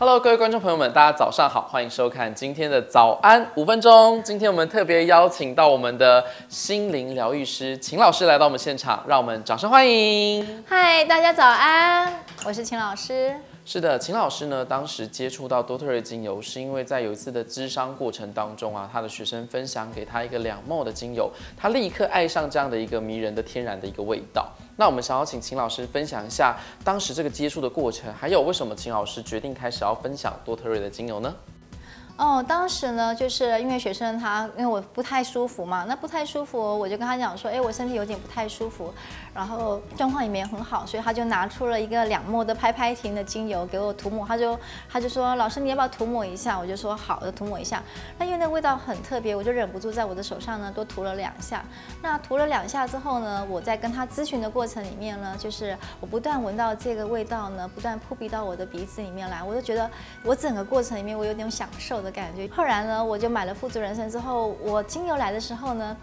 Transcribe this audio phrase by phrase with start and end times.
[0.00, 4.22] Hello，各位观众朋友们，大家早上好，欢迎收看今天的早安五分钟。
[4.22, 10.62] 今天我们特别邀请到我们的心灵疗愈师秦老师来到我们现场，让我们掌声欢迎。
[10.68, 12.14] 嗨，大家早安，
[12.46, 13.34] 我是秦老师。
[13.70, 24.50] 是的，秦老师呢，当时接触到多特瑞精油，是因为在有一次的咨商过程当中啊，他的学生分享给他一个两墨的精油，他立刻爱上这样的一个迷人的天然的一个味道。
[24.78, 31.34] 那我们想要请秦老师分享一下当时这个接触的过程，还有为什么秦老师决定开始要分享多特瑞的精油呢？
[32.18, 38.92] 哦，当时呢，就是因为学生他因为我不太舒服嘛，那不太舒服，我就跟他讲说，哎，我身体有点不太舒服，
[39.32, 44.58] 然后状况也没很好，所以他就拿出了一个两墨的拍拍亭的精油给我涂抹，他就
[44.90, 46.58] 他就说，老师你要不要涂抹一下？
[46.58, 47.80] 我就说好的，涂抹一下。
[48.18, 51.64] 那因为那味道很特别，我就忍不住在我的手上呢多涂了两下。
[52.02, 59.88] 那涂了两下之后呢，我在跟他咨询的过程里面呢，就是我不断闻到这个味道呢，不断扑鼻到我的鼻子里面来，我就觉得
[60.24, 62.07] 我整个过程里面我有点享受的。
[62.10, 65.96] 感觉，后来呢，我就买了富足人生之后，我精油来的时候呢。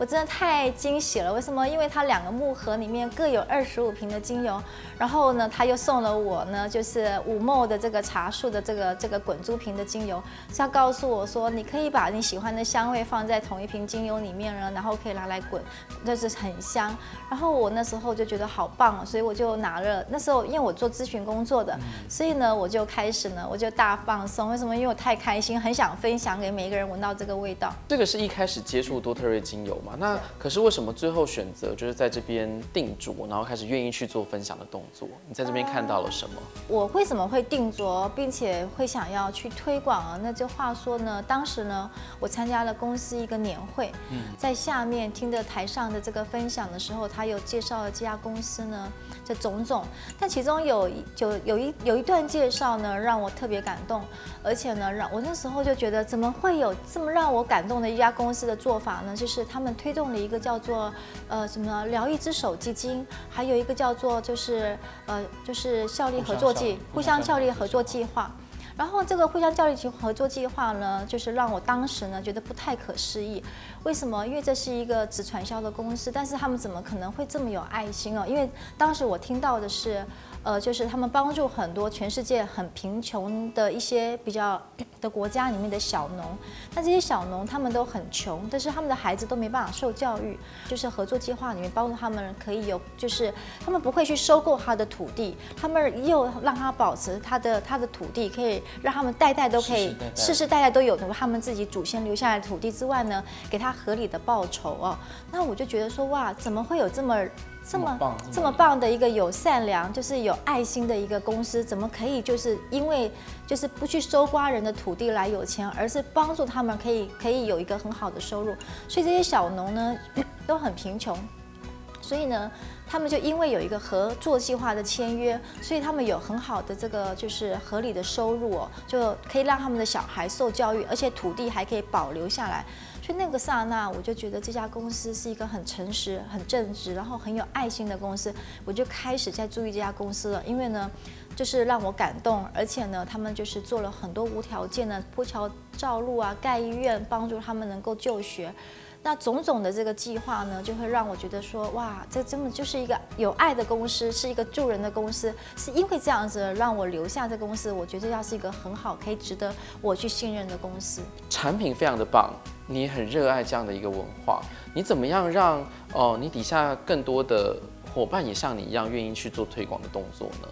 [0.00, 1.68] 我真的太惊喜了，为什么？
[1.68, 4.58] 因为它两个木盒里面各有二十五瓶的精油，
[4.96, 15.62] 然后呢，他又送了我呢，就是五墨的这个茶树的这个这个滚珠瓶的精油，是要告诉我说，你可以把你喜欢的香味放在同一瓶精油里面呢，然后可以拿来滚，
[16.02, 16.96] 就是很香。
[17.28, 20.02] 然后我那时候就觉得好棒，所以我就拿了。
[20.08, 24.48] 那时候因为我做咨询工作的，所以呢，我就开始呢，我就大放松。
[24.48, 24.74] 为什么？
[24.74, 27.70] 因为我太开心，很想分享给每一个人闻到这个味道。
[27.86, 29.96] 这个是一开始接触多特瑞精油嘛？
[29.98, 35.08] 那可是为什么最后选择就是在这边定着，然后开始愿意去做分享的动作？
[35.26, 36.36] 你在这边看到了什么？
[36.68, 40.20] 我为什么会定着，并且会想要去推广啊？
[40.22, 48.92] 那这话说呢，当时呢，我参加了公司一个年会，嗯在下面听着台上的这个分享的时候，他有介绍了这家公司呢，
[49.24, 49.84] 这种种。
[50.18, 54.02] 但其中有就有一有一段介绍呢，让我特别感动，
[54.42, 59.16] 而且呢，让我那时候就觉得，怎么会有这么让我感动的一家公司的做法呢？
[59.16, 60.92] 就是他们推动了一个叫做
[61.28, 64.76] 呃什么疗愈之手基金，还有一个叫做就是
[65.06, 68.30] 呃就是效力合作计互相效力合作计划。
[68.80, 73.44] 然后这个互相效力合作计划呢，就是让我当时呢觉得不太可思议。
[73.82, 74.26] 为什么？
[74.26, 78.24] 因为这是一个只传销的公司，但是他们怎么可能会这么有爱心哦？
[78.26, 78.48] 因为
[78.78, 80.02] 当时我听到的是。
[80.42, 84.58] 呃，就是他们帮助很多全世界很贫穷的一些比较
[84.98, 86.24] 的国家里面的小农，
[86.74, 90.38] 那这些小农他们都很穷，但是他们的孩子都没办法受教育。
[90.66, 93.30] 就是合作计划里面帮助他们可以有，就是
[93.62, 104.96] 他们不会去收购他的土地，他们又让他保持他的他的土地，可以让他们代代都可以世世代代都有的他们自己祖先留下来的土地之外呢，给他合理的报酬哦。
[105.30, 107.24] 那我就觉得说哇，怎么会有这么。
[107.62, 113.12] 这么这么棒的一个有善良，就是有爱心的一个公司，怎么可以就是因为
[113.46, 118.56] 就是不去收刮人的土地来有钱，而是帮助他们可以可以有一个很好的收入？
[118.88, 119.94] 所以这些小农呢
[120.48, 121.16] 都很贫穷，
[122.10, 122.50] 所以呢
[122.88, 132.64] 他们就因为有一个合作计划的签约，所以他们有很好的这个就是合理的收入哦，就可以让他们的小孩受教育，而且土地还可以保留下来。
[133.00, 138.34] 所以那个刹那，我就觉得这家公司是一个很诚实、很正直，然后很有爱心的公司。
[138.64, 140.90] 我就开始在注意这家公司了，因为呢，
[141.36, 148.52] 就是让我感动，而且呢，他们就是做了很多无条件的铺桥造路啊，盖医院，帮助他们能够就学。
[149.02, 155.34] 那种种的这个计划呢，就会让我觉得说，哇，这真的就是一个有爱的公司，是一个助人的公司。
[155.56, 161.00] 是因为这样子让我留下这公司，我觉得要是一个很好，可以值得我去信任的公司。
[161.30, 162.30] 产品非常的棒。
[162.66, 164.40] 你很热爱这样的一个文化，
[164.72, 167.56] 你怎么样让哦你底下更多的
[167.92, 170.48] 伙伴也像你一样愿意去做推广的动作呢？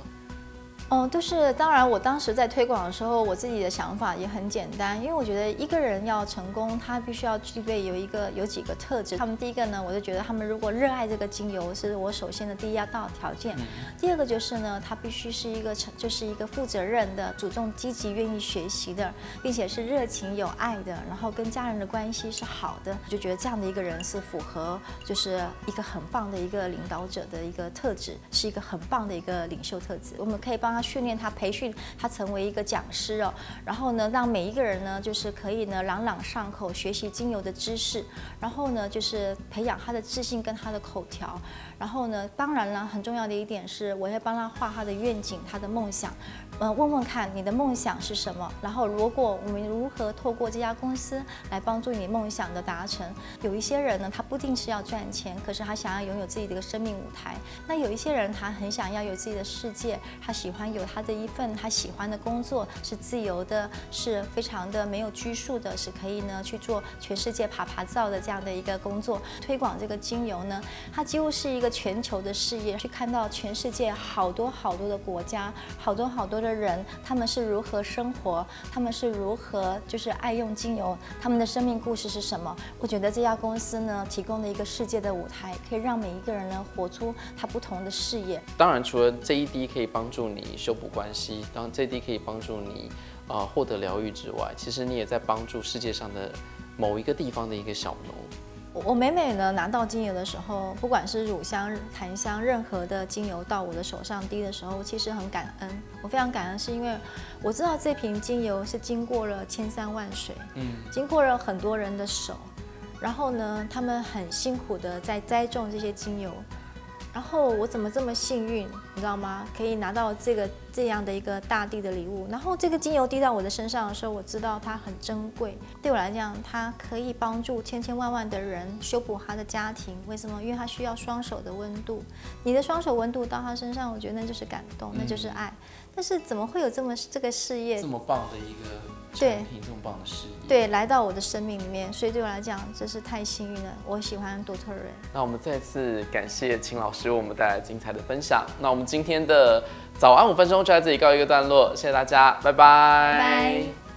[0.90, 9.18] 哦，就是当然，我当时在推广的时候，我自己的想法也很简单，因为我觉得一个人要成功，他必须要具备有一个有几个特质。
[9.18, 13.54] 他们第一个呢，我就觉得他们如果热爱这个精油，是我首先的第一要道条件。
[14.00, 19.12] 第二个就是呢，他必须是一个成，就是一个负责任的、主动积极、愿意学习的，
[19.42, 22.96] 并且是热情有爱的，然后跟家人的关系是好的。
[23.10, 30.14] 就觉得这样的一个人是符合，就是一个很棒的一个领导者的一个特质，是一个很棒的一个领袖特质。
[30.16, 30.88] 我们可以帮他。
[30.88, 33.30] 训练他，培训他成为一个讲师哦，
[33.62, 38.02] 然后呢，让每一个人呢，就是可以呢朗朗上口学习精油的知识，
[38.40, 41.38] 然后呢，就是培养他的自信跟他的口条，
[41.78, 46.10] 然后呢，当然了，很重要的一点是，我会帮他画他的愿景，他的梦想。
[46.58, 48.50] 呃，问问看你的梦想是什么？
[48.60, 53.06] 然后，如果我们如何透过这家公司来帮助你梦想的达成？
[53.42, 57.36] 有一些人呢，他不定是要赚钱，可是他想要拥有自己的一个生命舞台。
[57.68, 69.20] 那有一些人，他很想要有自己的世界，他喜欢有他的一份他喜欢的工作，是自由的，是非常的没有拘束的，是可以呢去做全世界爬爬照的这样的一个工作。
[69.40, 70.60] 推广这个精油呢，
[70.92, 82.54] 它几乎是一个全球的事业，去看到全世界好多好多的国家，好多好多的人，他们是如何生活，他们是如何就是爱用精油，他们的生命故事是什么？
[82.78, 88.42] 我觉得这家公司呢，提供了一个世界的舞台，可以让每一个人呢活出他不同的事业。
[88.56, 92.90] 当然，除了这一滴可以帮助你修补关系，当然这一滴可以帮助你
[93.28, 96.30] 啊获得疗愈之外，其实你也在帮助世界上的
[96.76, 98.14] 某一个地方的一个小农。
[98.84, 105.82] 我每每呢拿到精油的时候，不管是乳香、檀香，任何的精油到我的手上滴的时候，其实很感恩。
[106.00, 106.96] 我非常感恩，是因为
[107.42, 112.36] 我知道这瓶精油是经过了千山万水，嗯，经过了很多人的手，
[113.00, 116.30] 然后呢，他们很辛苦的在栽种这些精油。
[117.18, 119.44] 然后我怎么这么幸运，你知道吗？
[119.56, 122.26] 可以拿到这个这样的一个大地的礼物。
[122.30, 125.56] 然后这个精油滴到我的身上的时候，我知道它很珍贵。
[125.82, 129.96] 对我来讲，它可以帮助千千万万的人修补他的家庭。
[130.06, 130.42] 为什么？
[130.42, 132.02] 因为它需要双手的温度。
[132.42, 135.52] 你的双手温度到他身上，我觉得那就是感动，那就是爱。
[135.94, 138.70] 但是怎么会有这么这个事业这么棒的一个？
[139.18, 143.72] 对，这么棒的事业，对，来到我的生命里面，所以对我来讲，真是太幸运了。
[143.86, 144.82] 我喜欢多特瑞。
[145.12, 148.46] 那我们再次感谢秦老师为我们带来精彩的分享。
[148.60, 149.64] 那我们今天的
[149.98, 153.87] 早安五分钟就在这里告一个段落，谢谢大家，拜拜。